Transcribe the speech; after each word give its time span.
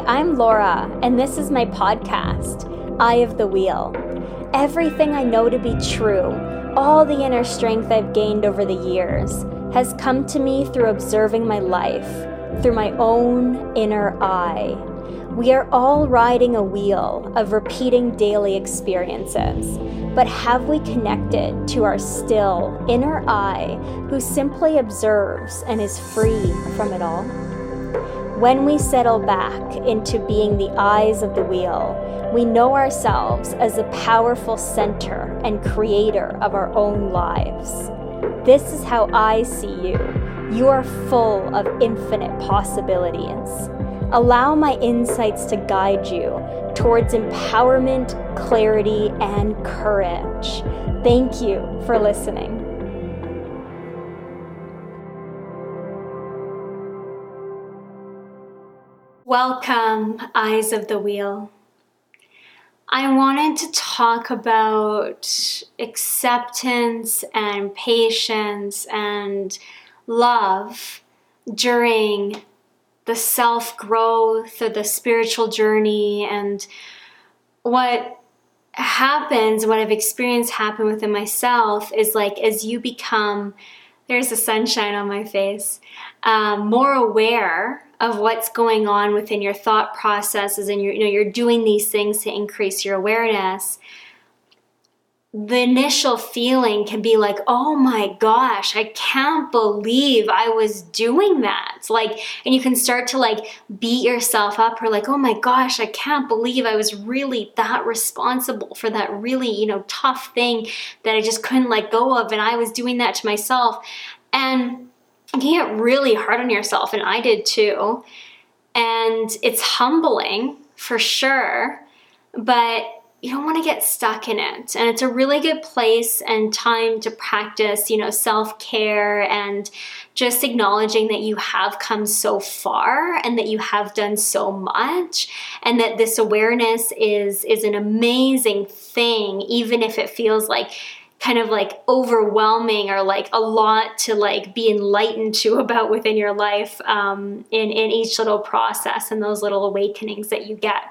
I'm 0.00 0.36
Laura, 0.36 0.90
and 1.02 1.18
this 1.18 1.38
is 1.38 1.50
my 1.50 1.64
podcast, 1.64 2.70
Eye 3.00 3.16
of 3.16 3.38
the 3.38 3.46
Wheel. 3.46 3.94
Everything 4.52 5.14
I 5.14 5.24
know 5.24 5.48
to 5.48 5.58
be 5.58 5.74
true, 5.78 6.32
all 6.76 7.04
the 7.04 7.24
inner 7.24 7.44
strength 7.44 7.90
I've 7.90 8.12
gained 8.12 8.44
over 8.44 8.64
the 8.64 8.74
years, 8.74 9.44
has 9.72 9.94
come 9.98 10.26
to 10.26 10.38
me 10.38 10.66
through 10.66 10.90
observing 10.90 11.46
my 11.46 11.60
life, 11.60 12.06
through 12.62 12.74
my 12.74 12.90
own 12.98 13.76
inner 13.76 14.22
eye. 14.22 14.76
We 15.34 15.52
are 15.52 15.68
all 15.72 16.06
riding 16.06 16.56
a 16.56 16.62
wheel 16.62 17.32
of 17.34 17.52
repeating 17.52 18.16
daily 18.16 18.54
experiences, 18.56 19.78
but 20.14 20.26
have 20.26 20.64
we 20.64 20.78
connected 20.80 21.66
to 21.68 21.84
our 21.84 21.98
still 21.98 22.84
inner 22.88 23.24
eye 23.28 23.76
who 24.10 24.20
simply 24.20 24.78
observes 24.78 25.62
and 25.66 25.80
is 25.80 25.98
free 25.98 26.52
from 26.76 26.92
it 26.92 27.02
all? 27.02 27.45
When 28.38 28.64
we 28.64 28.78
settle 28.78 29.18
back 29.18 29.76
into 29.76 30.18
being 30.26 30.58
the 30.58 30.70
eyes 30.76 31.22
of 31.22 31.34
the 31.34 31.42
wheel, 31.42 32.30
we 32.34 32.44
know 32.44 32.74
ourselves 32.74 33.54
as 33.54 33.78
a 33.78 33.84
powerful 33.84 34.56
center 34.56 35.40
and 35.44 35.64
creator 35.64 36.36
of 36.42 36.54
our 36.54 36.72
own 36.74 37.10
lives. 37.10 37.88
This 38.44 38.72
is 38.72 38.84
how 38.84 39.08
I 39.12 39.42
see 39.42 39.74
you. 39.74 39.98
You 40.52 40.68
are 40.68 40.84
full 41.08 41.54
of 41.54 41.66
infinite 41.80 42.38
possibilities. 42.40 43.70
Allow 44.12 44.54
my 44.54 44.74
insights 44.80 45.46
to 45.46 45.56
guide 45.56 46.06
you 46.06 46.40
towards 46.74 47.14
empowerment, 47.14 48.14
clarity, 48.36 49.08
and 49.20 49.56
courage. 49.64 50.62
Thank 51.02 51.40
you 51.40 51.82
for 51.86 51.98
listening. 51.98 52.65
Welcome, 59.26 60.22
Eyes 60.36 60.72
of 60.72 60.86
the 60.86 61.00
Wheel. 61.00 61.50
I 62.88 63.12
wanted 63.12 63.56
to 63.56 63.72
talk 63.72 64.30
about 64.30 65.64
acceptance 65.80 67.24
and 67.34 67.74
patience 67.74 68.86
and 68.88 69.58
love 70.06 71.02
during 71.52 72.42
the 73.06 73.16
self 73.16 73.76
growth 73.76 74.62
or 74.62 74.68
the 74.68 74.84
spiritual 74.84 75.48
journey 75.48 76.24
and 76.30 76.64
what 77.62 78.20
happens, 78.74 79.66
what 79.66 79.80
I've 79.80 79.90
experienced 79.90 80.52
happen 80.52 80.86
within 80.86 81.10
myself 81.10 81.92
is 81.92 82.14
like 82.14 82.38
as 82.38 82.64
you 82.64 82.78
become, 82.78 83.54
there's 84.06 84.28
the 84.28 84.36
sunshine 84.36 84.94
on 84.94 85.08
my 85.08 85.24
face, 85.24 85.80
um, 86.22 86.68
more 86.68 86.92
aware 86.92 87.85
of 88.00 88.18
what's 88.18 88.48
going 88.50 88.86
on 88.86 89.14
within 89.14 89.40
your 89.42 89.54
thought 89.54 89.94
processes 89.94 90.68
and 90.68 90.82
you're, 90.82 90.92
you 90.92 91.00
know 91.00 91.06
you're 91.06 91.30
doing 91.30 91.64
these 91.64 91.88
things 91.88 92.22
to 92.22 92.30
increase 92.30 92.84
your 92.84 92.94
awareness 92.94 93.78
the 95.44 95.58
initial 95.58 96.16
feeling 96.16 96.86
can 96.86 97.02
be 97.02 97.18
like 97.18 97.36
oh 97.46 97.76
my 97.76 98.16
gosh 98.20 98.74
i 98.74 98.84
can't 98.94 99.52
believe 99.52 100.26
i 100.30 100.48
was 100.48 100.80
doing 100.82 101.42
that. 101.42 101.86
Like 101.90 102.18
and 102.46 102.54
you 102.54 102.60
can 102.60 102.74
start 102.74 103.06
to 103.08 103.18
like 103.18 103.44
beat 103.78 104.02
yourself 104.02 104.58
up 104.58 104.80
or 104.82 104.88
like 104.88 105.08
oh 105.08 105.18
my 105.18 105.38
gosh 105.38 105.78
i 105.78 105.86
can't 105.86 106.26
believe 106.26 106.64
i 106.64 106.74
was 106.74 106.94
really 106.94 107.52
that 107.56 107.84
responsible 107.84 108.74
for 108.74 108.88
that 108.88 109.12
really 109.12 109.50
you 109.50 109.66
know 109.66 109.84
tough 109.88 110.32
thing 110.34 110.66
that 111.04 111.14
i 111.14 111.20
just 111.20 111.42
couldn't 111.42 111.68
let 111.68 111.90
go 111.90 112.18
of 112.18 112.32
and 112.32 112.40
i 112.40 112.56
was 112.56 112.72
doing 112.72 112.98
that 112.98 113.14
to 113.16 113.26
myself. 113.26 113.84
And 114.32 114.85
you 115.34 115.40
get 115.40 115.78
really 115.78 116.14
hard 116.14 116.40
on 116.40 116.50
yourself, 116.50 116.92
and 116.92 117.02
I 117.02 117.20
did 117.20 117.46
too. 117.46 118.04
And 118.74 119.30
it's 119.42 119.60
humbling 119.60 120.58
for 120.76 120.98
sure, 120.98 121.80
but 122.34 122.84
you 123.22 123.30
don't 123.30 123.44
want 123.44 123.56
to 123.56 123.64
get 123.64 123.82
stuck 123.82 124.28
in 124.28 124.38
it. 124.38 124.76
And 124.76 124.88
it's 124.88 125.02
a 125.02 125.08
really 125.08 125.40
good 125.40 125.62
place 125.62 126.20
and 126.20 126.52
time 126.52 127.00
to 127.00 127.10
practice, 127.10 127.88
you 127.88 127.96
know, 127.96 128.10
self 128.10 128.58
care 128.58 129.22
and 129.22 129.70
just 130.14 130.44
acknowledging 130.44 131.08
that 131.08 131.20
you 131.20 131.36
have 131.36 131.78
come 131.78 132.06
so 132.06 132.38
far 132.38 133.16
and 133.24 133.38
that 133.38 133.48
you 133.48 133.58
have 133.58 133.94
done 133.94 134.16
so 134.16 134.52
much 134.52 135.28
and 135.62 135.80
that 135.80 135.98
this 135.98 136.18
awareness 136.18 136.92
is 136.98 137.44
is 137.44 137.64
an 137.64 137.74
amazing 137.74 138.66
thing 138.66 139.40
even 139.42 139.82
if 139.82 139.98
it 139.98 140.08
feels 140.08 140.48
like 140.48 140.70
kind 141.18 141.38
of 141.38 141.48
like 141.48 141.82
overwhelming 141.88 142.90
or 142.90 143.02
like 143.02 143.28
a 143.32 143.40
lot 143.40 143.98
to 143.98 144.14
like 144.14 144.54
be 144.54 144.70
enlightened 144.70 145.34
to 145.34 145.54
about 145.58 145.90
within 145.90 146.16
your 146.16 146.34
life 146.34 146.80
um, 146.84 147.44
in 147.50 147.70
in 147.70 147.90
each 147.90 148.18
little 148.18 148.38
process 148.38 149.10
and 149.10 149.22
those 149.22 149.42
little 149.42 149.66
awakenings 149.66 150.28
that 150.28 150.46
you 150.46 150.56
get. 150.56 150.84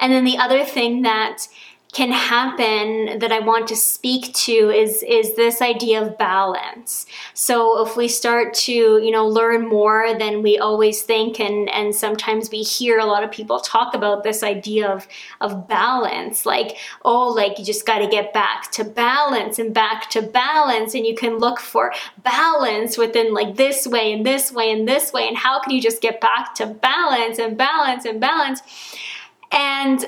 And 0.00 0.12
then 0.12 0.24
the 0.24 0.38
other 0.38 0.64
thing 0.64 1.02
that 1.02 1.46
can 1.94 2.10
happen 2.10 3.20
that 3.20 3.30
I 3.30 3.38
want 3.38 3.68
to 3.68 3.76
speak 3.76 4.34
to 4.34 4.52
is 4.52 5.04
is 5.04 5.36
this 5.36 5.62
idea 5.62 6.02
of 6.02 6.18
balance. 6.18 7.06
So 7.34 7.86
if 7.86 7.96
we 7.96 8.08
start 8.08 8.52
to, 8.66 8.72
you 8.72 9.10
know, 9.12 9.26
learn 9.26 9.68
more 9.68 10.12
than 10.18 10.42
we 10.42 10.58
always 10.58 11.02
think 11.02 11.38
and 11.38 11.70
and 11.70 11.94
sometimes 11.94 12.50
we 12.50 12.62
hear 12.62 12.98
a 12.98 13.06
lot 13.06 13.22
of 13.22 13.30
people 13.30 13.60
talk 13.60 13.94
about 13.94 14.24
this 14.24 14.42
idea 14.42 14.90
of 14.90 15.06
of 15.40 15.68
balance, 15.68 16.44
like, 16.44 16.76
oh, 17.04 17.28
like 17.28 17.60
you 17.60 17.64
just 17.64 17.86
got 17.86 18.00
to 18.00 18.08
get 18.08 18.34
back 18.34 18.72
to 18.72 18.82
balance 18.84 19.60
and 19.60 19.72
back 19.72 20.10
to 20.10 20.20
balance 20.20 20.94
and 20.94 21.06
you 21.06 21.14
can 21.14 21.38
look 21.38 21.60
for 21.60 21.92
balance 22.24 22.98
within 22.98 23.32
like 23.32 23.54
this 23.54 23.86
way 23.86 24.12
and 24.12 24.26
this 24.26 24.50
way 24.50 24.72
and 24.72 24.88
this 24.88 25.12
way 25.12 25.28
and 25.28 25.36
how 25.36 25.60
can 25.60 25.70
you 25.70 25.80
just 25.80 26.02
get 26.02 26.20
back 26.20 26.56
to 26.56 26.66
balance 26.66 27.38
and 27.38 27.56
balance 27.56 28.04
and 28.04 28.20
balance? 28.20 28.62
And 29.52 30.04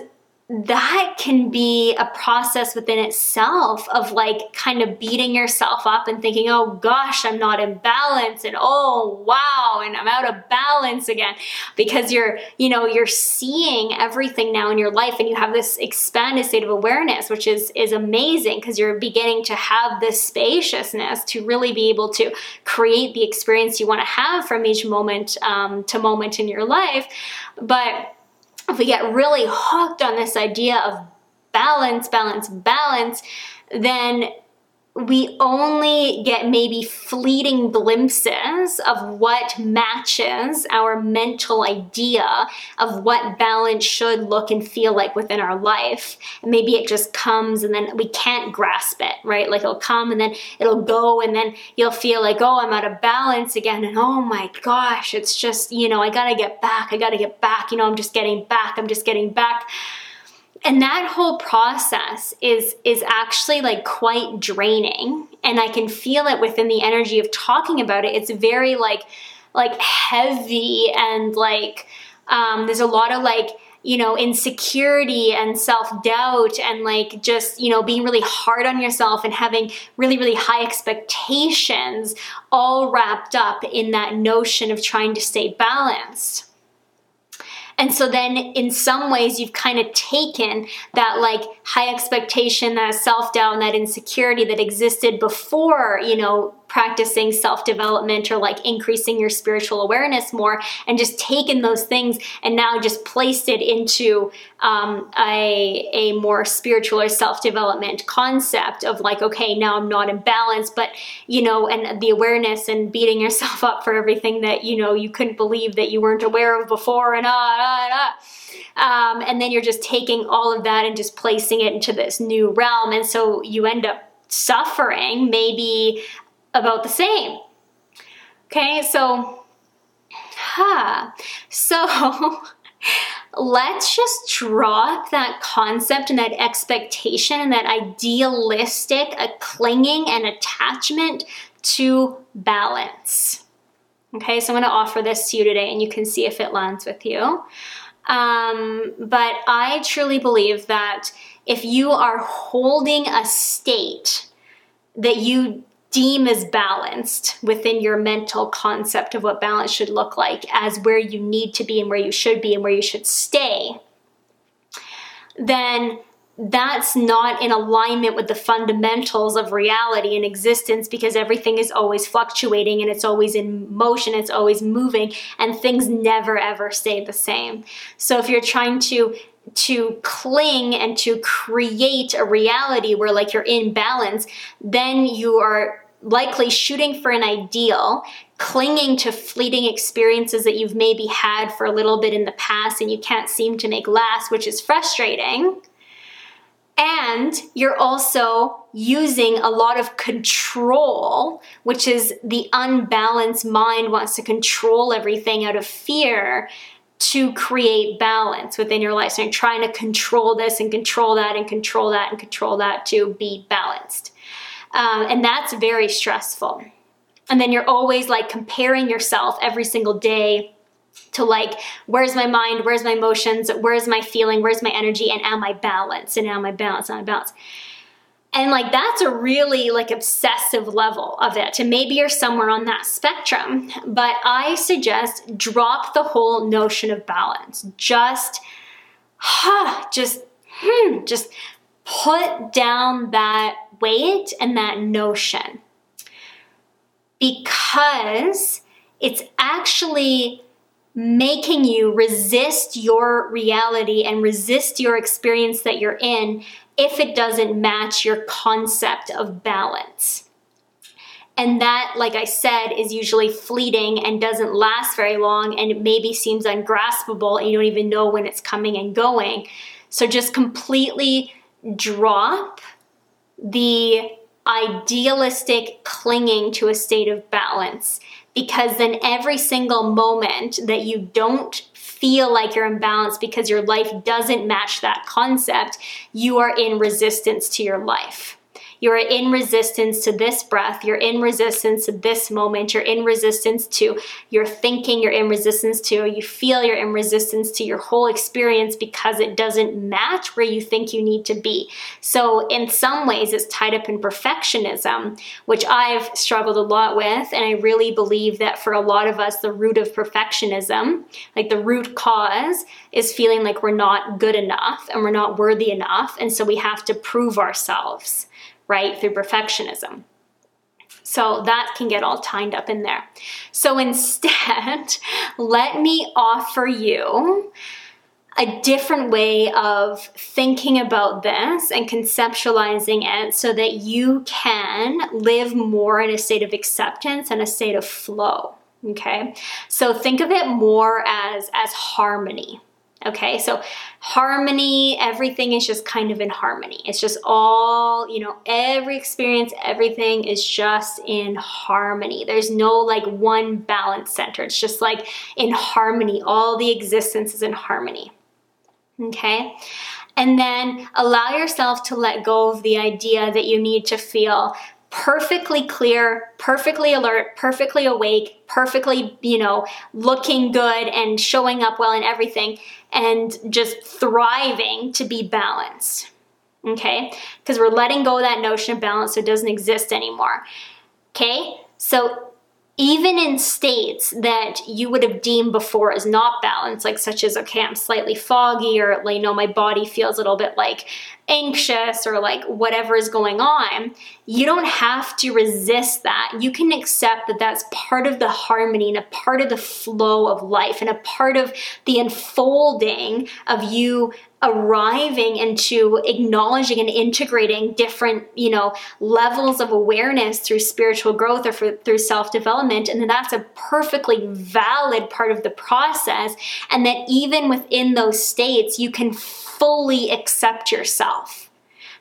that 0.49 1.17
can 1.19 1.51
be 1.51 1.97
a 1.97 2.07
process 2.15 2.77
within 2.77 3.01
itself 3.01 3.89
of 3.89 4.13
like 4.13 4.53
kind 4.53 4.81
of 4.81 4.97
beating 4.97 5.35
yourself 5.35 5.85
up 5.85 6.07
and 6.07 6.23
thinking, 6.23 6.49
oh 6.49 6.77
gosh, 6.77 7.25
I'm 7.25 7.37
not 7.37 7.59
in 7.59 7.79
balance, 7.79 8.45
and 8.45 8.55
oh 8.57 9.25
wow, 9.27 9.83
and 9.85 9.97
I'm 9.97 10.07
out 10.07 10.29
of 10.29 10.49
balance 10.49 11.09
again 11.09 11.35
because 11.75 12.13
you're, 12.13 12.39
you 12.59 12.69
know, 12.69 12.87
you're 12.87 13.09
seeing 13.09 13.93
everything 13.95 14.53
now 14.53 14.71
in 14.71 14.79
your 14.79 14.93
life 14.93 15.15
and 15.19 15.29
you 15.29 15.35
have 15.35 15.53
this 15.53 15.79
expanded 15.79 16.47
state 16.47 16.63
of 16.63 16.71
awareness, 16.71 17.29
which 17.29 17.49
is 17.49 17.73
is 17.75 17.91
amazing 17.91 18.61
because 18.61 18.79
you're 18.79 19.01
beginning 19.01 19.43
to 19.47 19.55
have 19.57 20.01
this 20.01 20.23
spaciousness 20.23 21.25
to 21.25 21.45
really 21.45 21.73
be 21.73 21.91
able 21.91 22.09
to 22.11 22.33
create 22.65 23.15
the 23.15 23.25
experience 23.25 23.81
you 23.81 23.87
want 23.89 24.01
to 24.01 24.07
have 24.07 24.47
from 24.47 24.65
each 24.65 24.87
moment 24.87 25.37
um, 25.43 25.83
to 25.85 25.99
moment 25.99 26.39
in 26.39 26.47
your 26.47 26.65
life. 26.65 27.09
But 27.61 28.16
if 28.69 28.79
we 28.79 28.87
get 28.87 29.13
really 29.13 29.45
hooked 29.47 30.03
on 30.03 30.17
this 30.17 30.37
idea 30.37 30.77
of 30.77 31.07
balance, 31.53 32.09
balance, 32.09 32.49
balance, 32.49 33.23
then 33.71 34.29
we 34.97 35.37
only 35.41 36.23
get 36.25 36.49
maybe 36.49 36.83
fleeting 36.83 37.71
glimpses 37.71 38.81
of 38.87 39.19
what 39.19 39.59
matches 39.59 40.67
our 40.71 41.03
mental 41.03 41.65
idea 41.65 42.47
of 42.79 43.03
what 43.05 43.39
balance 43.39 43.85
should 43.85 44.21
look 44.21 44.51
and 44.51 44.67
feel 44.67 44.97
like 44.97 45.15
within 45.15 45.39
our 45.39 45.61
life. 45.61 46.17
And 46.41 46.51
maybe 46.51 46.77
it 46.77 46.89
just 46.89 47.13
comes 47.13 47.63
and 47.63 47.75
then 47.75 47.95
we 47.97 48.09
can't 48.09 48.53
grasp 48.53 49.01
it, 49.01 49.17
right? 49.23 49.51
Like 49.51 49.61
it'll 49.61 49.75
come 49.75 50.11
and 50.13 50.21
then 50.21 50.35
it'll 50.59 50.83
go 50.83 51.21
and 51.21 51.37
then 51.37 51.55
you'll 51.77 51.91
feel 51.91 52.23
like, 52.23 52.39
oh, 52.41 52.61
I'm 52.61 52.73
out 52.73 52.91
of 52.91 53.01
balance 53.03 53.55
again. 53.55 53.85
And 53.85 53.99
oh 53.99 54.23
my 54.23 54.51
gosh, 54.63 55.13
it's 55.13 55.37
just, 55.37 55.73
you 55.73 55.91
know, 55.91 56.03
I 56.03 56.09
gotta 56.09 56.35
get 56.35 56.63
back. 56.63 56.93
I 56.93 56.97
gotta 56.97 57.19
get 57.19 57.41
back. 57.43 57.71
You 57.71 57.77
know, 57.77 57.87
I'm 57.87 57.97
just 57.97 58.15
getting 58.15 58.45
back. 58.45 58.79
I'm 58.79 58.87
just 58.87 59.05
getting 59.05 59.31
back 59.31 59.69
and 60.65 60.81
that 60.83 61.11
whole 61.11 61.39
process 61.39 62.35
is 62.41 62.77
is 62.85 63.03
actually 63.07 63.61
like 63.61 63.85
quite 63.85 64.41
draining. 64.41 65.29
And 65.45 65.61
i 65.61 65.69
can 65.69 65.89
feel 65.89 66.27
it 66.27 66.41
within 66.41 66.69
the 66.69 66.83
energy 66.83 67.19
of 67.19 67.31
talking 67.31 67.81
about 67.81 68.05
it. 68.05 68.15
It's 68.15 68.31
very 68.31 68.77
like 68.77 69.03
like 69.55 69.81
heavy 69.81 70.93
and 70.95 71.35
like 71.35 71.87
um, 72.29 72.67
there's 72.67 72.81
a 72.81 72.87
lot 72.87 73.13
of 73.13 73.23
like 73.23 73.51
you 73.83 73.97
know 73.97 74.17
insecurity 74.19 75.33
and 75.33 75.57
self-doubt 75.57 76.59
and 76.59 76.83
like 76.83 77.23
just 77.23 77.61
you 77.61 77.71
know 77.71 77.83
being 77.83 78.03
really 78.03 78.21
hard 78.23 78.67
on 78.67 78.81
yourself 78.81 79.25
and 79.25 79.33
having 79.33 79.71
really 79.97 80.19
really 80.19 80.35
high 80.35 80.63
expectations 80.63 82.15
all 82.51 82.91
wrapped 82.91 83.35
up 83.35 83.63
in 83.65 83.93
that 83.93 84.15
notion 84.15 84.71
of 84.71 84.83
trying 84.83 85.15
to 85.15 85.21
stay 85.21 85.55
balanced 85.59 86.47
and 87.79 87.93
so 87.93 88.09
then 88.09 88.37
in 88.37 88.71
some 88.71 89.11
ways 89.11 89.39
you've 89.39 89.53
kind 89.53 89.79
of 89.79 89.93
taken 89.93 90.67
that 90.95 91.19
like 91.21 91.43
high 91.65 91.93
expectation, 91.93 92.75
that 92.77 92.95
self-doubt, 92.95 93.61
that 93.61 93.75
insecurity 93.75 94.45
that 94.47 94.59
existed 94.59 95.19
before, 95.19 96.01
you 96.03 96.17
know, 96.17 96.55
practicing 96.69 97.33
self 97.33 97.65
development 97.65 98.31
or 98.31 98.37
like 98.37 98.65
increasing 98.65 99.19
your 99.21 99.31
spiritual 99.31 99.83
awareness 99.83 100.33
more 100.33 100.61
and 100.87 100.99
just 100.99 101.19
taken 101.19 101.63
those 101.63 101.85
things 101.85 102.19
and 102.43 102.57
now 102.57 102.81
just 102.81 103.05
placed 103.05 103.49
it 103.49 103.61
into 103.61 104.31
um, 104.61 105.11
a, 105.19 105.89
a 105.93 106.13
more 106.15 106.45
spiritual 106.45 107.01
or 107.01 107.09
self 107.09 107.43
development 107.43 108.07
concept 108.07 108.85
of 108.85 109.01
like, 109.01 109.23
okay, 109.23 109.55
now 109.55 109.77
I'm 109.77 109.89
not 109.89 110.09
in 110.09 110.19
balance, 110.19 110.71
but 110.71 110.91
you 111.27 111.43
know, 111.43 111.69
and 111.69 112.01
the 112.01 112.11
awareness 112.11 112.69
and 112.69 112.91
beating 112.91 113.21
yourself 113.21 113.63
up 113.63 113.85
for 113.85 113.95
everything 113.95 114.41
that 114.41 114.65
you 114.65 114.77
know 114.77 114.95
you 114.95 115.11
couldn't 115.11 115.37
believe 115.37 115.77
that 115.77 115.91
you 115.91 116.01
weren't 116.01 116.23
aware 116.23 116.61
of 116.61 116.69
before 116.69 117.15
and 117.15 117.27
ah, 117.27 117.31
ah, 117.31 117.89
ah. 117.93 118.17
Um, 118.77 119.23
and 119.23 119.41
then 119.41 119.53
you're 119.53 119.63
just 119.63 119.83
taking 119.83 120.27
all 120.27 120.55
of 120.55 120.65
that 120.65 120.85
and 120.85 120.97
just 120.97 121.17
placing 121.17 121.61
it 121.61 121.73
into 121.73 121.93
this 121.93 122.21
new 122.21 122.51
realm. 122.51 122.93
And 122.93 123.07
so 123.07 123.43
you 123.43 123.65
end 123.65 123.87
up 123.87 124.03
suffering 124.29 125.31
maybe 125.31 126.03
about 126.57 126.83
the 126.83 126.89
same. 126.89 127.39
Okay, 128.47 128.83
so, 128.83 129.45
huh. 130.11 131.11
So, 131.49 132.43
let's 133.37 133.95
just 133.95 134.29
drop 134.29 135.11
that 135.11 135.41
concept 135.43 136.11
and 136.11 136.19
that 136.19 136.33
expectation 136.33 137.41
and 137.41 137.53
that 137.53 137.67
idealistic 137.67 139.09
a 139.19 139.29
clinging 139.41 140.07
and 140.09 140.25
attachment 140.27 141.25
to 141.63 142.17
balance. 142.35 143.45
Okay, 144.15 144.41
so 144.41 144.55
I'm 144.55 144.61
going 144.61 144.71
to 144.71 144.75
offer 144.75 145.03
this 145.03 145.31
to 145.31 145.37
you 145.37 145.45
today 145.45 145.71
and 145.71 145.83
you 145.83 145.89
can 145.89 146.05
see 146.05 146.27
if 146.27 146.41
it 146.41 146.53
lands 146.53 146.87
with 146.87 147.05
you. 147.05 147.43
Um, 148.07 148.95
but 149.01 149.35
I 149.49 149.83
truly 149.85 150.19
believe 150.19 150.67
that 150.69 151.11
if 151.45 151.65
you 151.65 151.91
are 151.91 152.19
holding 152.19 153.07
a 153.09 153.25
state 153.25 154.29
that 154.97 155.17
you 155.17 155.65
deem 155.97 156.29
as 156.29 156.45
balanced 156.45 157.43
within 157.43 157.81
your 157.81 157.97
mental 157.97 158.49
concept 158.49 159.15
of 159.15 159.23
what 159.23 159.41
balance 159.41 159.71
should 159.71 159.89
look 159.89 160.19
like 160.19 160.45
as 160.53 160.79
where 160.81 160.99
you 160.99 161.19
need 161.19 161.55
to 161.55 161.65
be 161.65 161.81
and 161.81 161.89
where 161.89 161.99
you 161.99 162.13
should 162.13 162.43
be 162.43 162.53
and 162.53 162.63
where 162.63 162.71
you 162.71 162.83
should 162.83 163.07
stay, 163.07 163.71
then 165.39 165.99
that's 166.37 166.95
not 166.95 167.41
in 167.41 167.51
alignment 167.51 168.15
with 168.15 168.29
the 168.29 168.35
fundamentals 168.35 169.37
of 169.37 169.53
reality 169.53 170.17
and 170.17 170.23
existence 170.23 170.87
because 170.87 171.17
everything 171.17 171.57
is 171.57 171.73
always 171.73 172.07
fluctuating 172.07 172.83
and 172.83 172.91
it's 172.91 173.03
always 173.05 173.35
in 173.35 173.75
motion, 173.75 174.13
it's 174.13 174.29
always 174.29 174.61
moving, 174.61 175.15
and 175.39 175.59
things 175.59 175.89
never 175.89 176.37
ever 176.37 176.71
stay 176.71 177.03
the 177.03 177.13
same. 177.15 177.65
So 177.97 178.19
if 178.19 178.29
you're 178.29 178.43
trying 178.43 178.81
to 178.81 179.17
to 179.55 179.99
cling 180.03 180.75
and 180.75 180.99
to 180.99 181.19
create 181.21 182.13
a 182.13 182.25
reality 182.25 182.95
where 182.95 183.13
like 183.13 183.33
you're 183.33 183.45
in 183.45 183.73
balance, 183.73 184.27
then 184.61 185.07
you 185.07 185.37
are 185.37 185.86
likely 186.03 186.51
shooting 186.51 187.01
for 187.01 187.11
an 187.11 187.23
ideal, 187.23 188.03
clinging 188.39 188.97
to 188.99 189.13
fleeting 189.13 189.65
experiences 189.65 190.45
that 190.45 190.57
you've 190.57 190.75
maybe 190.75 191.07
had 191.07 191.51
for 191.51 191.67
a 191.67 191.73
little 191.73 192.01
bit 192.01 192.13
in 192.13 192.25
the 192.25 192.33
past 192.33 192.81
and 192.81 192.91
you 192.91 192.99
can't 192.99 193.29
seem 193.29 193.59
to 193.59 193.69
make 193.69 193.89
last, 193.89 194.31
which 194.31 194.47
is 194.47 194.61
frustrating 194.61 195.61
and 196.79 197.41
you're 197.55 197.77
also 197.77 198.65
using 198.75 199.39
a 199.39 199.49
lot 199.49 199.81
of 199.81 199.97
control, 199.97 201.43
which 201.63 201.89
is 201.89 202.13
the 202.23 202.49
unbalanced 202.53 203.47
mind 203.47 203.91
wants 203.91 204.15
to 204.17 204.23
control 204.23 204.93
everything 204.93 205.45
out 205.45 205.57
of 205.57 205.65
fear 205.65 206.51
to 206.99 207.33
create 207.33 207.99
balance 207.99 208.59
within 208.59 208.83
your 208.83 208.93
life. 208.93 209.13
So 209.13 209.23
you're 209.23 209.33
trying 209.33 209.63
to 209.63 209.73
control 209.73 210.35
this 210.35 210.61
and 210.61 210.71
control 210.71 211.15
that 211.15 211.37
and 211.37 211.49
control 211.49 211.91
that 211.91 212.11
and 212.11 212.19
control 212.19 212.59
that 212.59 212.85
to 212.87 213.15
be 213.15 213.47
balanced. 213.49 214.13
Um, 214.73 215.07
and 215.09 215.25
that's 215.25 215.55
very 215.55 215.89
stressful. 215.89 216.63
And 217.29 217.41
then 217.41 217.53
you're 217.53 217.69
always 217.69 218.09
like 218.09 218.29
comparing 218.29 218.89
yourself 218.89 219.39
every 219.43 219.65
single 219.65 219.99
day 219.99 220.57
to 221.13 221.25
like 221.25 221.59
where's 221.87 222.15
my 222.15 222.27
mind? 222.27 222.65
Where's 222.65 222.85
my 222.85 222.93
emotions? 222.93 223.51
Where's 223.61 223.89
my 223.89 224.01
feeling? 224.01 224.43
Where's 224.43 224.63
my 224.63 224.71
energy? 224.71 225.11
And 225.11 225.21
am 225.23 225.43
i 225.43 225.53
balanced? 225.53 226.17
And 226.17 226.27
am 226.27 226.45
i 226.45 226.53
balanced? 226.53 226.91
Am 226.91 226.99
i 226.99 227.03
balanced? 227.03 227.35
And 228.33 228.51
like 228.51 228.71
that's 228.71 229.01
a 229.01 229.11
really 229.11 229.71
like 229.71 229.91
obsessive 229.91 230.69
level 230.69 231.17
of 231.21 231.37
it. 231.37 231.59
And 231.59 231.71
maybe 231.71 231.95
you're 231.95 232.09
somewhere 232.09 232.51
on 232.51 232.65
that 232.67 232.87
spectrum 232.87 233.71
but 233.87 234.17
i 234.25 234.55
suggest 234.55 235.37
drop 235.37 235.95
the 235.95 236.03
whole 236.03 236.49
notion 236.49 236.91
of 236.91 237.07
balance. 237.07 237.67
Just 237.77 238.41
huh, 239.17 239.87
just 239.93 240.23
hmm, 240.61 241.05
just 241.05 241.31
put 241.85 242.53
down 242.53 243.13
that 243.13 243.55
weight 243.81 244.33
and 244.41 244.57
that 244.57 244.81
notion 244.81 245.61
because 247.19 248.63
it's 249.01 249.23
actually 249.39 250.43
making 250.95 251.65
you 251.65 251.93
resist 251.93 252.77
your 252.77 253.31
reality 253.31 254.03
and 254.03 254.23
resist 254.23 254.81
your 254.81 254.97
experience 254.97 255.63
that 255.63 255.79
you're 255.79 255.99
in 256.01 256.43
if 256.79 256.99
it 256.99 257.15
doesn't 257.15 257.61
match 257.61 258.05
your 258.05 258.23
concept 258.25 259.11
of 259.11 259.43
balance. 259.43 260.29
And 261.39 261.61
that, 261.61 261.95
like 261.99 262.15
I 262.15 262.25
said, 262.25 262.69
is 262.69 262.95
usually 262.95 263.29
fleeting 263.29 264.05
and 264.07 264.21
doesn't 264.21 264.55
last 264.55 264.97
very 264.97 265.19
long 265.19 265.59
and 265.59 265.71
it 265.71 265.83
maybe 265.83 266.15
seems 266.15 266.47
ungraspable 266.47 267.37
and 267.37 267.51
you 267.51 267.59
don't 267.59 267.67
even 267.67 267.91
know 267.91 268.09
when 268.09 268.25
it's 268.27 268.41
coming 268.41 268.79
and 268.79 268.95
going. 268.95 269.47
So 269.91 270.07
just 270.07 270.33
completely 270.33 271.33
drop 271.75 272.61
the 273.43 274.11
idealistic 274.47 275.83
clinging 275.85 276.53
to 276.53 276.69
a 276.69 276.75
state 276.75 277.09
of 277.09 277.29
balance 277.31 278.01
because 278.35 278.77
then 278.79 278.99
every 279.03 279.39
single 279.39 279.95
moment 279.95 280.61
that 280.67 280.83
you 280.83 281.11
don't 281.13 281.69
feel 281.75 282.33
like 282.33 282.55
you're 282.55 282.67
in 282.67 282.79
balance 282.79 283.17
because 283.19 283.49
your 283.49 283.63
life 283.63 283.91
doesn't 284.05 284.47
match 284.47 284.83
that 284.83 285.05
concept, 285.07 285.79
you 286.13 286.39
are 286.39 286.55
in 286.55 286.79
resistance 286.79 287.49
to 287.49 287.63
your 287.63 287.83
life. 287.85 288.36
You're 288.81 288.99
in 288.99 289.31
resistance 289.31 290.05
to 290.05 290.13
this 290.13 290.43
breath. 290.43 290.85
You're 290.85 290.97
in 290.97 291.21
resistance 291.21 291.87
to 291.87 291.93
this 291.93 292.31
moment. 292.31 292.75
You're 292.75 292.83
in 292.83 293.05
resistance 293.05 293.67
to 293.69 293.99
your 294.31 294.47
thinking. 294.47 295.03
You're 295.03 295.13
in 295.13 295.29
resistance 295.29 295.81
to, 295.83 296.07
you 296.07 296.23
feel 296.23 296.63
you're 296.63 296.77
in 296.77 296.93
resistance 296.93 297.51
to 297.53 297.65
your 297.65 297.79
whole 297.79 298.07
experience 298.07 298.77
because 298.77 299.21
it 299.21 299.37
doesn't 299.37 299.77
match 299.77 300.37
where 300.37 300.47
you 300.47 300.61
think 300.61 300.93
you 300.93 301.03
need 301.03 301.25
to 301.27 301.35
be. 301.35 301.71
So, 302.01 302.47
in 302.49 302.69
some 302.69 303.07
ways, 303.07 303.33
it's 303.33 303.47
tied 303.47 303.75
up 303.75 303.89
in 303.89 304.01
perfectionism, 304.01 305.19
which 305.47 305.65
I've 305.65 306.11
struggled 306.15 306.57
a 306.57 306.63
lot 306.63 306.97
with. 306.97 307.33
And 307.33 307.45
I 307.45 307.53
really 307.61 307.93
believe 307.93 308.39
that 308.39 308.59
for 308.59 308.73
a 308.73 308.81
lot 308.81 309.09
of 309.09 309.19
us, 309.19 309.39
the 309.39 309.53
root 309.53 309.79
of 309.79 309.93
perfectionism, 309.93 311.05
like 311.35 311.49
the 311.49 311.61
root 311.61 311.95
cause, 311.95 312.65
is 312.93 313.13
feeling 313.13 313.43
like 313.43 313.63
we're 313.63 313.75
not 313.75 314.19
good 314.19 314.35
enough 314.35 314.89
and 314.93 315.03
we're 315.03 315.11
not 315.11 315.39
worthy 315.39 315.71
enough. 315.71 316.17
And 316.21 316.33
so 316.33 316.45
we 316.45 316.57
have 316.57 316.85
to 316.87 316.95
prove 316.95 317.39
ourselves 317.39 318.27
right? 318.69 318.99
Through 318.99 319.15
perfectionism. 319.15 320.05
So 321.03 321.43
that 321.43 321.75
can 321.77 321.89
get 321.89 322.03
all 322.03 322.19
tied 322.19 322.55
up 322.55 322.69
in 322.69 322.83
there. 322.83 323.05
So 323.53 323.79
instead, 323.79 324.97
let 325.39 325.81
me 325.81 326.13
offer 326.17 326.67
you 326.67 327.53
a 328.39 328.61
different 328.61 329.11
way 329.11 329.51
of 329.53 330.05
thinking 330.17 330.79
about 330.79 331.23
this 331.23 331.71
and 331.71 331.89
conceptualizing 331.89 333.03
it 333.05 333.35
so 333.35 333.53
that 333.53 333.75
you 333.75 334.23
can 334.27 334.99
live 335.13 335.55
more 335.55 336.01
in 336.01 336.11
a 336.11 336.19
state 336.19 336.43
of 336.43 336.53
acceptance 336.53 337.31
and 337.31 337.41
a 337.41 337.47
state 337.47 337.75
of 337.75 337.85
flow. 337.85 338.57
Okay, 338.85 339.35
so 339.69 339.95
think 339.95 340.21
of 340.21 340.31
it 340.31 340.47
more 340.49 341.03
as 341.07 341.51
as 341.55 341.73
harmony. 341.73 342.61
Okay, 343.07 343.39
so 343.39 343.63
harmony, 344.01 344.99
everything 345.01 345.53
is 345.53 345.65
just 345.65 345.85
kind 345.85 346.11
of 346.11 346.21
in 346.21 346.29
harmony. 346.29 346.83
It's 346.85 347.01
just 347.01 347.19
all, 347.23 348.13
you 348.13 348.19
know, 348.19 348.37
every 348.47 348.97
experience, 348.97 349.53
everything 349.63 350.25
is 350.25 350.45
just 350.45 351.01
in 351.07 351.37
harmony. 351.37 352.25
There's 352.25 352.51
no 352.51 352.73
like 352.81 353.05
one 353.05 353.59
balance 353.59 354.11
center. 354.11 354.43
It's 354.43 354.59
just 354.59 354.81
like 354.81 355.07
in 355.37 355.53
harmony. 355.53 356.21
All 356.27 356.59
the 356.59 356.71
existence 356.77 357.33
is 357.33 357.43
in 357.43 357.53
harmony. 357.53 358.11
Okay, 359.01 359.57
and 360.17 360.39
then 360.39 360.89
allow 360.95 361.37
yourself 361.37 361.85
to 361.85 361.97
let 361.97 362.25
go 362.25 362.51
of 362.51 362.63
the 362.63 362.79
idea 362.79 363.31
that 363.31 363.45
you 363.45 363.61
need 363.61 363.85
to 363.87 363.99
feel 363.99 364.57
perfectly 364.91 365.67
clear, 365.67 366.31
perfectly 366.39 366.95
alert, 366.95 367.37
perfectly 367.37 367.85
awake, 367.85 368.43
perfectly, 368.47 369.19
you 369.21 369.37
know, 369.37 369.67
looking 369.93 370.53
good 370.53 370.89
and 370.89 371.21
showing 371.21 371.63
up 371.63 371.79
well 371.79 371.93
and 371.93 372.05
everything, 372.05 372.57
and 372.97 373.39
just 373.51 373.83
thriving 373.83 374.93
to 374.95 375.05
be 375.05 375.29
balanced. 375.29 376.11
Okay? 376.67 377.13
Because 377.39 377.59
we're 377.59 377.69
letting 377.69 378.03
go 378.03 378.17
of 378.17 378.23
that 378.23 378.41
notion 378.41 378.75
of 378.75 378.81
balance 378.81 379.15
so 379.15 379.21
it 379.21 379.27
doesn't 379.27 379.49
exist 379.49 379.93
anymore. 379.93 380.45
Okay? 381.15 381.61
So 381.77 382.33
even 382.79 383.19
in 383.19 383.39
states 383.39 384.13
that 384.21 384.61
you 384.67 384.91
would 384.91 385.03
have 385.03 385.23
deemed 385.23 385.51
before 385.51 385.93
as 385.93 386.05
not 386.05 386.43
balanced, 386.43 386.85
like 386.85 386.99
such 386.99 387.25
as, 387.25 387.35
okay, 387.35 387.63
I'm 387.63 387.75
slightly 387.75 388.15
foggy, 388.15 388.79
or 388.81 389.03
you 389.11 389.21
know, 389.21 389.33
my 389.33 389.47
body 389.47 389.87
feels 389.87 390.17
a 390.17 390.21
little 390.21 390.37
bit 390.37 390.59
like 390.59 390.87
anxious 391.29 392.07
or 392.07 392.21
like 392.21 392.45
whatever 392.45 392.95
is 392.95 393.09
going 393.09 393.41
on, 393.41 393.95
you 394.27 394.45
don't 394.45 394.67
have 394.67 395.17
to 395.17 395.33
resist 395.33 396.03
that. 396.03 396.37
You 396.39 396.53
can 396.53 396.71
accept 396.71 397.29
that 397.29 397.39
that's 397.39 397.65
part 397.73 398.07
of 398.07 398.19
the 398.19 398.29
harmony 398.29 398.91
and 398.91 398.99
a 398.99 399.03
part 399.11 399.41
of 399.41 399.49
the 399.49 399.57
flow 399.57 400.29
of 400.29 400.43
life 400.43 400.81
and 400.81 400.91
a 400.91 400.95
part 400.95 401.37
of 401.37 401.55
the 401.87 401.99
unfolding 401.99 403.29
of 403.47 403.65
you 403.65 404.13
arriving 404.43 405.37
into 405.37 406.01
acknowledging 406.05 406.79
and 406.79 406.89
integrating 406.89 407.73
different 407.73 408.25
you 408.35 408.51
know 408.51 408.75
levels 409.01 409.61
of 409.61 409.71
awareness 409.71 410.41
through 410.41 410.61
spiritual 410.61 411.13
growth 411.15 411.47
or 411.47 411.53
for, 411.53 411.77
through 411.79 411.99
self-development. 411.99 412.89
And 412.89 413.09
that's 413.09 413.33
a 413.33 413.47
perfectly 413.55 414.27
valid 414.27 415.09
part 415.09 415.31
of 415.33 415.43
the 415.43 415.51
process. 415.51 416.35
And 416.71 416.85
that 416.85 417.05
even 417.09 417.49
within 417.49 417.95
those 417.95 418.25
states 418.25 418.79
you 418.79 418.91
can 418.91 419.13
fully 419.13 420.11
accept 420.11 420.71
yourself. 420.71 421.51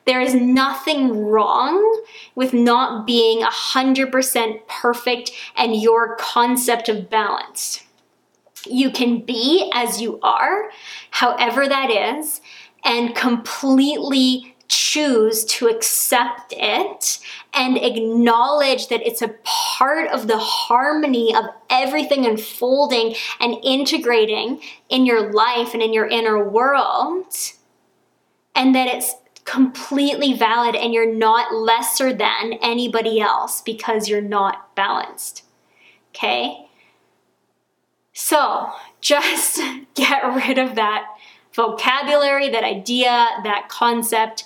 There 0.04 0.20
is 0.20 0.34
nothing 0.34 1.24
wrong 1.24 2.02
with 2.36 2.52
not 2.54 3.06
being 3.06 3.42
100% 3.42 4.66
perfect 4.68 5.32
and 5.56 5.74
your 5.74 6.14
concept 6.16 6.88
of 6.88 7.10
balance 7.10 7.82
you 8.70 8.90
can 8.90 9.20
be 9.20 9.70
as 9.74 10.00
you 10.00 10.18
are, 10.22 10.70
however 11.10 11.66
that 11.68 11.90
is, 11.90 12.40
and 12.84 13.14
completely 13.14 14.54
choose 14.68 15.44
to 15.44 15.68
accept 15.68 16.52
it 16.56 17.18
and 17.54 17.78
acknowledge 17.78 18.88
that 18.88 19.06
it's 19.06 19.22
a 19.22 19.34
part 19.44 20.08
of 20.10 20.26
the 20.26 20.38
harmony 20.38 21.34
of 21.34 21.44
everything 21.70 22.26
unfolding 22.26 23.14
and 23.38 23.56
integrating 23.62 24.60
in 24.88 25.06
your 25.06 25.32
life 25.32 25.72
and 25.72 25.82
in 25.82 25.92
your 25.92 26.06
inner 26.06 26.48
world, 26.48 27.26
and 28.54 28.74
that 28.74 28.88
it's 28.88 29.14
completely 29.44 30.34
valid 30.34 30.74
and 30.74 30.92
you're 30.92 31.14
not 31.14 31.54
lesser 31.54 32.12
than 32.12 32.54
anybody 32.60 33.20
else 33.20 33.62
because 33.62 34.08
you're 34.08 34.20
not 34.20 34.74
balanced. 34.74 35.44
Okay? 36.10 36.65
So 38.16 38.72
just 39.02 39.60
get 39.94 40.22
rid 40.22 40.56
of 40.56 40.74
that 40.76 41.06
vocabulary, 41.52 42.48
that 42.48 42.64
idea, 42.64 43.28
that 43.44 43.68
concept. 43.68 44.44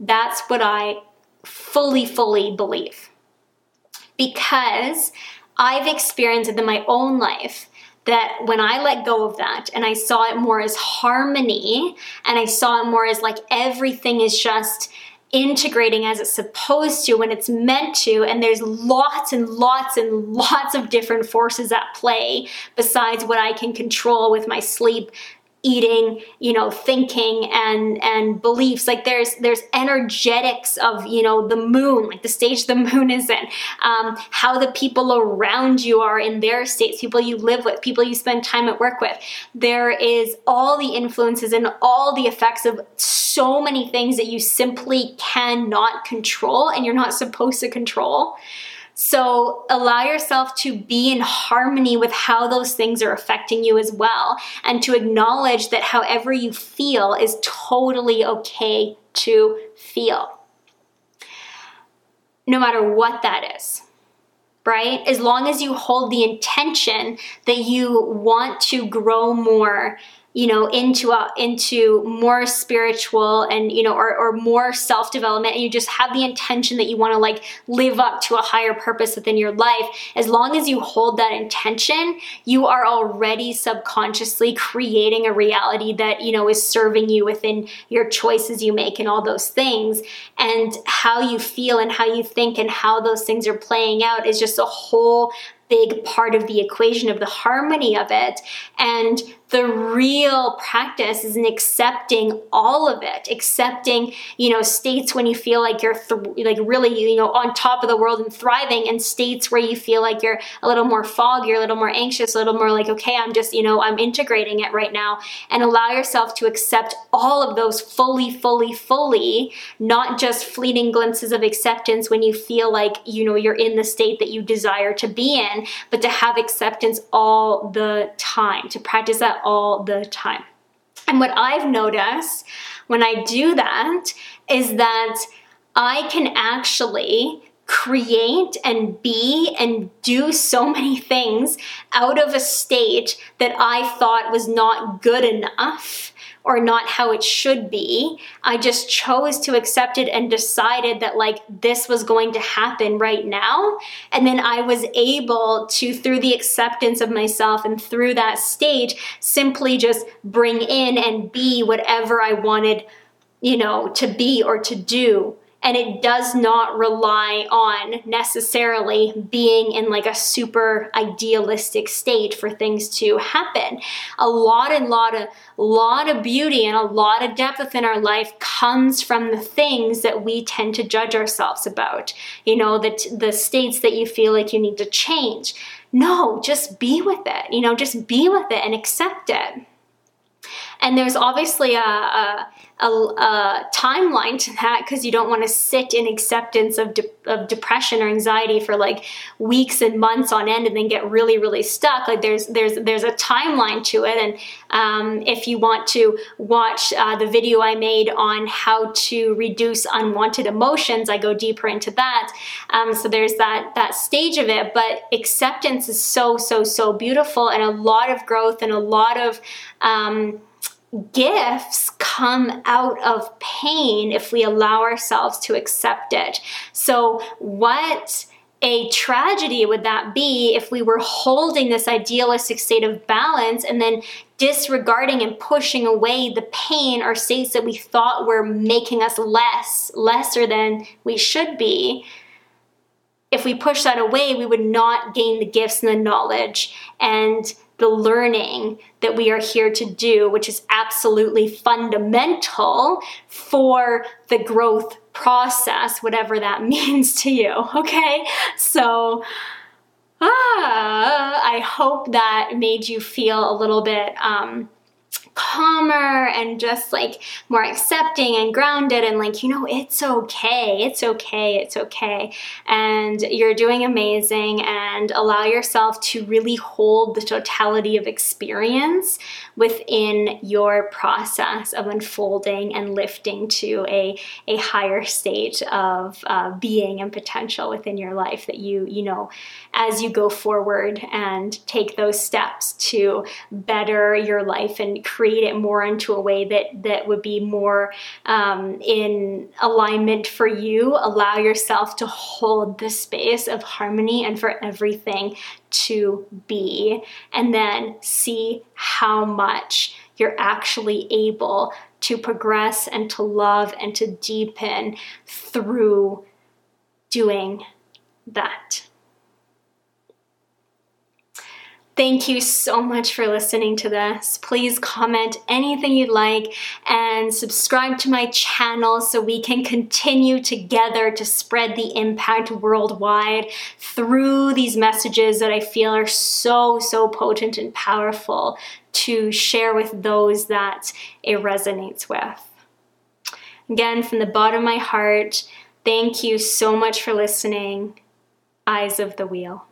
That's 0.00 0.42
what 0.48 0.60
I 0.60 0.96
fully, 1.44 2.04
fully 2.04 2.54
believe. 2.56 3.10
Because 4.18 5.12
I've 5.56 5.86
experienced 5.86 6.50
it 6.50 6.58
in 6.58 6.66
my 6.66 6.84
own 6.88 7.20
life 7.20 7.68
that 8.06 8.38
when 8.46 8.58
I 8.58 8.82
let 8.82 9.06
go 9.06 9.24
of 9.24 9.36
that 9.36 9.70
and 9.72 9.84
I 9.84 9.92
saw 9.92 10.28
it 10.28 10.36
more 10.36 10.60
as 10.60 10.74
harmony 10.74 11.94
and 12.24 12.38
I 12.40 12.46
saw 12.46 12.82
it 12.82 12.90
more 12.90 13.06
as 13.06 13.20
like 13.20 13.38
everything 13.52 14.20
is 14.20 14.36
just 14.36 14.90
integrating 15.32 16.04
as 16.04 16.20
it's 16.20 16.32
supposed 16.32 17.06
to 17.06 17.14
when 17.14 17.32
it's 17.32 17.48
meant 17.48 17.96
to 17.96 18.22
and 18.22 18.42
there's 18.42 18.60
lots 18.60 19.32
and 19.32 19.48
lots 19.48 19.96
and 19.96 20.32
lots 20.32 20.74
of 20.74 20.90
different 20.90 21.24
forces 21.24 21.72
at 21.72 21.84
play 21.94 22.46
besides 22.76 23.24
what 23.24 23.38
I 23.38 23.54
can 23.54 23.72
control 23.72 24.30
with 24.30 24.46
my 24.46 24.60
sleep 24.60 25.10
eating 25.64 26.20
you 26.40 26.52
know 26.52 26.70
thinking 26.70 27.48
and 27.52 28.02
and 28.02 28.42
beliefs. 28.42 28.86
Like 28.86 29.04
there's 29.04 29.36
there's 29.36 29.62
energetics 29.72 30.76
of 30.78 31.06
you 31.06 31.22
know 31.22 31.46
the 31.46 31.56
moon 31.56 32.08
like 32.08 32.22
the 32.22 32.28
stage 32.28 32.66
the 32.72 32.74
moon 32.74 33.10
is 33.10 33.30
in 33.30 33.46
um, 33.84 34.16
how 34.30 34.58
the 34.58 34.72
people 34.72 35.16
around 35.16 35.84
you 35.84 36.00
are 36.00 36.18
in 36.18 36.40
their 36.40 36.66
states 36.66 37.00
people 37.00 37.20
you 37.20 37.36
live 37.36 37.64
with 37.64 37.80
people 37.80 38.04
you 38.04 38.14
spend 38.14 38.44
time 38.44 38.68
at 38.68 38.80
work 38.80 39.00
with. 39.00 39.16
There 39.54 39.90
is 39.90 40.36
all 40.46 40.78
the 40.78 40.94
influences 40.94 41.52
and 41.52 41.68
all 41.80 42.14
the 42.14 42.22
effects 42.22 42.66
of 42.66 42.80
so 42.96 43.62
many 43.62 43.88
things 43.88 44.16
that 44.16 44.26
you 44.26 44.38
simply 44.38 45.14
cannot 45.18 46.04
control 46.04 46.70
and 46.70 46.84
you're 46.84 46.94
not 46.94 47.14
supposed 47.14 47.60
to 47.60 47.70
control 47.70 48.36
so 48.94 49.64
allow 49.70 50.04
yourself 50.04 50.54
to 50.56 50.76
be 50.76 51.12
in 51.12 51.20
harmony 51.20 51.96
with 51.96 52.12
how 52.12 52.46
those 52.48 52.74
things 52.74 53.02
are 53.02 53.12
affecting 53.12 53.64
you 53.64 53.78
as 53.78 53.92
well, 53.92 54.38
and 54.64 54.82
to 54.82 54.94
acknowledge 54.94 55.70
that 55.70 55.82
however 55.82 56.32
you 56.32 56.52
feel 56.52 57.14
is 57.14 57.38
totally 57.42 58.24
okay 58.24 58.96
to 59.14 59.58
feel. 59.76 60.38
No 62.46 62.58
matter 62.58 62.92
what 62.92 63.22
that 63.22 63.54
is 63.56 63.82
right? 64.64 65.06
As 65.06 65.18
long 65.18 65.48
as 65.48 65.60
you 65.60 65.74
hold 65.74 66.10
the 66.10 66.22
intention 66.22 67.18
that 67.46 67.58
you 67.58 68.02
want 68.02 68.60
to 68.60 68.86
grow 68.86 69.34
more 69.34 69.98
you 70.34 70.46
know 70.46 70.66
into 70.68 71.10
a 71.10 71.30
into 71.36 72.02
more 72.04 72.46
spiritual 72.46 73.42
and 73.42 73.70
you 73.70 73.82
know 73.82 73.94
or, 73.94 74.16
or 74.16 74.32
more 74.32 74.72
self-development 74.72 75.54
and 75.54 75.62
you 75.62 75.70
just 75.70 75.88
have 75.88 76.12
the 76.12 76.24
intention 76.24 76.76
that 76.76 76.86
you 76.86 76.96
want 76.96 77.12
to 77.12 77.18
like 77.18 77.42
live 77.68 78.00
up 78.00 78.20
to 78.20 78.34
a 78.34 78.42
higher 78.42 78.74
purpose 78.74 79.14
within 79.14 79.36
your 79.36 79.52
life 79.52 79.86
as 80.16 80.26
long 80.28 80.56
as 80.56 80.68
you 80.68 80.80
hold 80.80 81.18
that 81.18 81.32
intention 81.32 82.18
you 82.44 82.66
are 82.66 82.86
already 82.86 83.52
subconsciously 83.52 84.54
creating 84.54 85.26
a 85.26 85.32
reality 85.32 85.92
that 85.92 86.22
you 86.22 86.32
know 86.32 86.48
is 86.48 86.66
serving 86.66 87.08
you 87.08 87.24
within 87.24 87.68
your 87.88 88.08
choices 88.08 88.62
you 88.62 88.72
make 88.72 88.98
and 88.98 89.08
all 89.08 89.22
those 89.22 89.48
things. 89.48 90.02
And 90.38 90.72
how 90.86 91.20
you 91.20 91.38
feel 91.38 91.78
and 91.78 91.92
how 91.92 92.06
you 92.06 92.22
think 92.24 92.58
and 92.58 92.70
how 92.70 93.00
those 93.00 93.24
things 93.24 93.46
are 93.46 93.56
playing 93.56 94.02
out 94.02 94.26
is 94.26 94.38
just 94.38 94.58
a 94.58 94.64
whole 94.64 95.32
big 95.72 96.04
part 96.04 96.34
of 96.34 96.46
the 96.46 96.60
equation 96.60 97.08
of 97.08 97.18
the 97.18 97.26
harmony 97.26 97.96
of 97.96 98.08
it. 98.10 98.40
And 98.78 99.22
the 99.48 99.66
real 99.66 100.58
practice 100.66 101.24
is 101.24 101.36
in 101.36 101.44
accepting 101.44 102.40
all 102.52 102.88
of 102.88 103.02
it, 103.02 103.28
accepting, 103.30 104.12
you 104.38 104.48
know, 104.48 104.62
states 104.62 105.14
when 105.14 105.26
you 105.26 105.34
feel 105.34 105.60
like 105.60 105.82
you're 105.82 105.94
th- 105.94 106.46
like 106.46 106.56
really, 106.62 106.98
you 106.98 107.16
know, 107.16 107.30
on 107.32 107.52
top 107.52 107.82
of 107.82 107.90
the 107.90 107.96
world 107.96 108.20
and 108.20 108.32
thriving, 108.32 108.88
and 108.88 109.00
states 109.00 109.50
where 109.50 109.60
you 109.60 109.76
feel 109.76 110.00
like 110.00 110.22
you're 110.22 110.40
a 110.62 110.68
little 110.68 110.84
more 110.84 111.04
foggy, 111.04 111.52
a 111.52 111.60
little 111.60 111.76
more 111.76 111.90
anxious, 111.90 112.34
a 112.34 112.38
little 112.38 112.54
more 112.54 112.72
like, 112.72 112.88
okay, 112.88 113.14
I'm 113.14 113.34
just, 113.34 113.52
you 113.52 113.62
know, 113.62 113.82
I'm 113.82 113.98
integrating 113.98 114.60
it 114.60 114.72
right 114.72 114.92
now, 114.92 115.18
and 115.50 115.62
allow 115.62 115.90
yourself 115.90 116.34
to 116.36 116.46
accept 116.46 116.94
all 117.12 117.46
of 117.46 117.54
those 117.54 117.78
fully, 117.80 118.30
fully, 118.30 118.72
fully, 118.72 119.52
not 119.78 120.18
just 120.18 120.46
fleeting 120.46 120.92
glimpses 120.92 121.30
of 121.30 121.42
acceptance 121.42 122.08
when 122.08 122.22
you 122.22 122.32
feel 122.32 122.72
like, 122.72 122.96
you 123.04 123.22
know, 123.26 123.34
you're 123.34 123.54
in 123.54 123.76
the 123.76 123.84
state 123.84 124.18
that 124.18 124.30
you 124.30 124.40
desire 124.40 124.94
to 124.94 125.08
be 125.08 125.38
in, 125.38 125.61
but 125.90 126.02
to 126.02 126.08
have 126.08 126.38
acceptance 126.38 127.00
all 127.12 127.70
the 127.70 128.12
time, 128.16 128.68
to 128.70 128.80
practice 128.80 129.18
that 129.18 129.40
all 129.44 129.82
the 129.82 130.04
time. 130.04 130.44
And 131.08 131.20
what 131.20 131.32
I've 131.36 131.68
noticed 131.68 132.44
when 132.86 133.02
I 133.02 133.24
do 133.24 133.54
that 133.54 134.12
is 134.48 134.76
that 134.76 135.18
I 135.74 136.08
can 136.08 136.32
actually 136.36 137.42
create 137.66 138.56
and 138.64 139.00
be 139.02 139.56
and 139.58 139.90
do 140.02 140.32
so 140.32 140.68
many 140.70 140.98
things 140.98 141.56
out 141.92 142.20
of 142.20 142.34
a 142.34 142.40
state 142.40 143.16
that 143.38 143.54
I 143.58 143.96
thought 143.98 144.32
was 144.32 144.48
not 144.48 145.02
good 145.02 145.24
enough 145.24 146.11
or 146.44 146.60
not 146.60 146.88
how 146.88 147.12
it 147.12 147.22
should 147.22 147.70
be. 147.70 148.18
I 148.42 148.56
just 148.56 148.88
chose 148.88 149.38
to 149.40 149.56
accept 149.56 149.98
it 149.98 150.08
and 150.08 150.30
decided 150.30 151.00
that 151.00 151.16
like 151.16 151.38
this 151.48 151.88
was 151.88 152.02
going 152.02 152.32
to 152.32 152.40
happen 152.40 152.98
right 152.98 153.24
now. 153.24 153.78
And 154.10 154.26
then 154.26 154.40
I 154.40 154.60
was 154.60 154.84
able 154.94 155.68
to, 155.70 155.94
through 155.94 156.20
the 156.20 156.34
acceptance 156.34 157.00
of 157.00 157.10
myself 157.10 157.64
and 157.64 157.80
through 157.80 158.14
that 158.14 158.38
stage, 158.38 158.94
simply 159.20 159.78
just 159.78 160.06
bring 160.24 160.60
in 160.60 160.98
and 160.98 161.30
be 161.30 161.62
whatever 161.62 162.20
I 162.20 162.32
wanted, 162.32 162.84
you 163.40 163.56
know, 163.56 163.88
to 163.90 164.06
be 164.06 164.42
or 164.42 164.58
to 164.58 164.74
do 164.74 165.36
and 165.62 165.76
it 165.76 166.02
does 166.02 166.34
not 166.34 166.76
rely 166.76 167.46
on 167.50 168.00
necessarily 168.04 169.12
being 169.30 169.72
in 169.72 169.88
like 169.90 170.06
a 170.06 170.14
super 170.14 170.90
idealistic 170.94 171.88
state 171.88 172.34
for 172.34 172.50
things 172.50 172.88
to 172.88 173.18
happen. 173.18 173.80
A 174.18 174.28
lot 174.28 174.72
and 174.72 174.88
lot 174.88 175.14
of 175.14 175.28
lot 175.56 176.08
of 176.08 176.22
beauty 176.22 176.66
and 176.66 176.76
a 176.76 176.82
lot 176.82 177.22
of 177.22 177.36
depth 177.36 177.58
within 177.58 177.84
our 177.84 178.00
life 178.00 178.38
comes 178.38 179.02
from 179.02 179.30
the 179.30 179.40
things 179.40 180.02
that 180.02 180.24
we 180.24 180.44
tend 180.44 180.74
to 180.74 180.82
judge 180.82 181.14
ourselves 181.14 181.66
about. 181.66 182.12
You 182.44 182.56
know 182.56 182.78
the, 182.78 183.16
the 183.16 183.32
states 183.32 183.80
that 183.80 183.92
you 183.92 184.06
feel 184.06 184.32
like 184.32 184.52
you 184.52 184.58
need 184.58 184.78
to 184.78 184.86
change. 184.86 185.54
No 185.92 186.40
just 186.42 186.80
be 186.80 187.02
with 187.02 187.22
it. 187.26 187.52
You 187.52 187.60
know 187.60 187.76
just 187.76 188.06
be 188.06 188.28
with 188.28 188.50
it 188.50 188.64
and 188.64 188.74
accept 188.74 189.30
it 189.30 189.66
and 190.82 190.98
there's 190.98 191.14
obviously 191.14 191.76
a, 191.76 191.80
a, 191.80 192.48
a, 192.80 192.86
a 192.86 193.70
timeline 193.72 194.36
to 194.40 194.52
that 194.54 194.82
because 194.84 195.04
you 195.04 195.12
don't 195.12 195.30
want 195.30 195.42
to 195.42 195.48
sit 195.48 195.94
in 195.94 196.08
acceptance 196.08 196.76
of, 196.76 196.92
de- 196.94 197.08
of 197.26 197.46
depression 197.46 198.02
or 198.02 198.08
anxiety 198.08 198.58
for 198.58 198.76
like 198.76 199.04
weeks 199.38 199.80
and 199.80 200.00
months 200.00 200.32
on 200.32 200.48
end 200.48 200.66
and 200.66 200.76
then 200.76 200.88
get 200.88 201.08
really 201.08 201.38
really 201.38 201.62
stuck. 201.62 202.08
Like 202.08 202.20
there's 202.20 202.48
there's 202.48 202.74
there's 202.74 203.04
a 203.04 203.12
timeline 203.12 203.84
to 203.84 204.04
it. 204.04 204.18
And 204.18 204.38
um, 204.70 205.22
if 205.22 205.46
you 205.46 205.58
want 205.58 205.86
to 205.88 206.18
watch 206.38 206.92
uh, 206.92 207.16
the 207.16 207.26
video 207.26 207.62
i 207.62 207.76
made 207.76 208.10
on 208.10 208.48
how 208.48 208.90
to 208.94 209.34
reduce 209.34 209.86
unwanted 209.92 210.46
emotions 210.46 211.08
i 211.08 211.16
go 211.16 211.32
deeper 211.32 211.68
into 211.68 211.92
that. 211.92 212.32
Um, 212.70 212.92
so 212.92 213.08
there's 213.08 213.34
that 213.34 213.72
that 213.76 213.94
stage 213.94 214.36
of 214.36 214.48
it. 214.48 214.74
But 214.74 215.02
acceptance 215.12 215.88
is 215.88 216.02
so 216.02 216.36
so 216.36 216.64
so 216.64 216.92
beautiful 216.92 217.50
and 217.50 217.62
a 217.62 217.70
lot 217.70 218.10
of 218.10 218.26
growth 218.26 218.62
and 218.62 218.72
a 218.72 218.80
lot 218.80 219.16
of 219.16 219.40
um, 219.80 220.40
gifts 221.12 221.90
come 221.90 222.62
out 222.66 223.02
of 223.02 223.38
pain 223.38 224.12
if 224.12 224.32
we 224.32 224.42
allow 224.42 224.82
ourselves 224.82 225.38
to 225.38 225.54
accept 225.54 226.12
it. 226.12 226.40
So, 226.72 227.20
what 227.38 228.26
a 228.62 228.88
tragedy 228.90 229.66
would 229.66 229.82
that 229.82 230.14
be 230.14 230.54
if 230.54 230.70
we 230.70 230.82
were 230.82 231.00
holding 231.00 231.68
this 231.68 231.88
idealistic 231.88 232.60
state 232.60 232.84
of 232.84 233.06
balance 233.08 233.64
and 233.64 233.80
then 233.80 234.02
disregarding 234.38 235.20
and 235.20 235.38
pushing 235.40 235.84
away 235.86 236.32
the 236.32 236.46
pain 236.52 237.02
or 237.02 237.14
states 237.14 237.52
that 237.54 237.64
we 237.64 237.74
thought 237.74 238.26
were 238.26 238.44
making 238.44 239.02
us 239.02 239.18
less, 239.18 239.90
lesser 239.94 240.46
than 240.46 240.86
we 241.02 241.16
should 241.16 241.58
be? 241.58 242.04
If 243.32 243.44
we 243.44 243.54
push 243.54 243.82
that 243.82 243.98
away, 243.98 244.34
we 244.36 244.46
would 244.46 244.60
not 244.60 245.14
gain 245.14 245.40
the 245.40 245.46
gifts 245.46 245.82
and 245.82 245.90
the 245.90 245.96
knowledge 245.96 246.76
and 247.00 247.52
the 247.78 247.88
learning 247.88 248.78
that 249.00 249.16
we 249.16 249.30
are 249.30 249.40
here 249.40 249.70
to 249.72 249.84
do, 249.84 250.30
which 250.30 250.48
is 250.48 250.62
absolutely 250.70 251.48
fundamental 251.48 253.00
for 253.28 254.04
the 254.28 254.38
growth 254.38 254.96
process, 255.12 256.02
whatever 256.02 256.38
that 256.38 256.62
means 256.66 257.14
to 257.22 257.30
you. 257.30 257.52
Okay, 257.74 258.26
so. 258.56 259.24
Ah, 260.24 261.52
I 261.52 261.58
hope 261.58 262.12
that 262.12 262.52
made 262.56 262.88
you 262.88 263.00
feel 263.00 263.50
a 263.50 263.58
little 263.58 263.82
bit 263.82 264.14
um, 264.20 264.68
calmer 265.34 266.28
and 266.28 266.60
just 266.60 266.92
like 266.92 267.22
more 267.48 267.64
accepting 267.64 268.36
and 268.36 268.52
grounded 268.52 269.02
and 269.04 269.18
like 269.18 269.42
you 269.42 269.48
know 269.48 269.66
it's 269.66 270.02
okay 270.02 270.82
it's 270.82 271.02
okay 271.02 271.62
it's 271.62 271.76
okay. 271.76 272.32
And 272.66 273.20
you're 273.22 273.54
doing 273.54 273.84
amazing 273.84 274.62
and 274.62 275.10
allow 275.12 275.44
yourself 275.44 276.00
to 276.00 276.24
really 276.24 276.56
hold 276.56 277.14
the 277.14 277.20
totality 277.20 277.96
of 277.96 278.06
experience 278.06 279.18
within 279.56 280.38
your 280.42 280.84
process 280.90 281.72
of 281.72 281.86
unfolding 281.86 282.74
and 282.74 282.94
lifting 282.94 283.48
to 283.48 283.84
a, 283.88 284.18
a 284.48 284.56
higher 284.56 285.04
state 285.04 285.62
of 285.70 286.22
uh, 286.26 286.50
being 286.58 287.00
and 287.00 287.12
potential 287.12 287.70
within 287.70 287.96
your 287.96 288.14
life 288.14 288.46
that 288.46 288.58
you 288.58 288.86
you 288.88 289.02
know 289.02 289.30
as 289.74 290.02
you 290.02 290.10
go 290.10 290.28
forward 290.28 291.00
and 291.12 291.64
take 291.66 291.96
those 291.96 292.22
steps 292.22 292.72
to 292.74 293.24
better 293.50 294.14
your 294.14 294.42
life 294.42 294.80
and 294.80 295.04
create 295.22 295.44
it 295.44 295.54
more 295.54 295.84
into 295.84 296.12
a 296.12 296.20
way 296.20 296.44
that 296.44 296.82
that 296.82 297.06
would 297.06 297.22
be 297.22 297.38
more 297.38 297.92
um, 298.26 298.80
in 298.80 299.48
alignment 299.60 300.26
for 300.26 300.48
you 300.48 300.96
allow 300.96 301.36
yourself 301.36 301.94
to 301.94 302.04
hold 302.08 302.76
the 302.80 302.90
space 302.90 303.46
of 303.46 303.62
harmony 303.62 304.24
and 304.24 304.40
for 304.40 304.64
everything 304.64 305.36
to 305.70 306.26
be 306.48 307.00
and 307.32 307.54
then 307.54 307.94
see 308.00 308.62
how 308.74 309.24
much 309.24 309.94
you're 310.16 310.34
actually 310.40 311.06
able 311.12 311.72
to 312.00 312.18
progress 312.18 312.88
and 312.88 313.08
to 313.08 313.22
love 313.22 313.72
and 313.80 313.94
to 313.94 314.10
deepen 314.16 314.96
through 315.24 316.24
doing 317.10 317.62
that. 318.26 318.88
Thank 321.94 322.26
you 322.26 322.40
so 322.40 322.80
much 322.80 323.14
for 323.14 323.26
listening 323.26 323.76
to 323.76 323.90
this. 323.90 324.38
Please 324.38 324.78
comment 324.78 325.36
anything 325.46 325.92
you'd 325.92 326.08
like 326.08 326.54
and 326.86 327.32
subscribe 327.32 327.98
to 327.98 328.10
my 328.10 328.26
channel 328.26 329.02
so 329.02 329.20
we 329.20 329.42
can 329.42 329.62
continue 329.62 330.42
together 330.42 331.10
to 331.10 331.24
spread 331.26 331.76
the 331.76 331.94
impact 331.94 332.50
worldwide 332.50 333.50
through 333.78 334.54
these 334.54 334.74
messages 334.74 335.38
that 335.40 335.52
I 335.52 335.60
feel 335.60 335.90
are 335.90 336.06
so, 336.06 336.78
so 336.78 337.08
potent 337.08 337.58
and 337.58 337.74
powerful 337.74 338.56
to 338.92 339.30
share 339.30 339.74
with 339.74 340.02
those 340.02 340.46
that 340.46 340.94
it 341.22 341.40
resonates 341.40 342.08
with. 342.08 342.40
Again, 343.68 344.02
from 344.02 344.18
the 344.18 344.26
bottom 344.26 344.60
of 344.60 344.64
my 344.64 344.78
heart, 344.78 345.46
thank 345.84 346.24
you 346.24 346.38
so 346.38 346.74
much 346.74 347.02
for 347.02 347.12
listening. 347.12 348.00
Eyes 348.66 348.98
of 348.98 349.16
the 349.16 349.26
Wheel. 349.26 349.66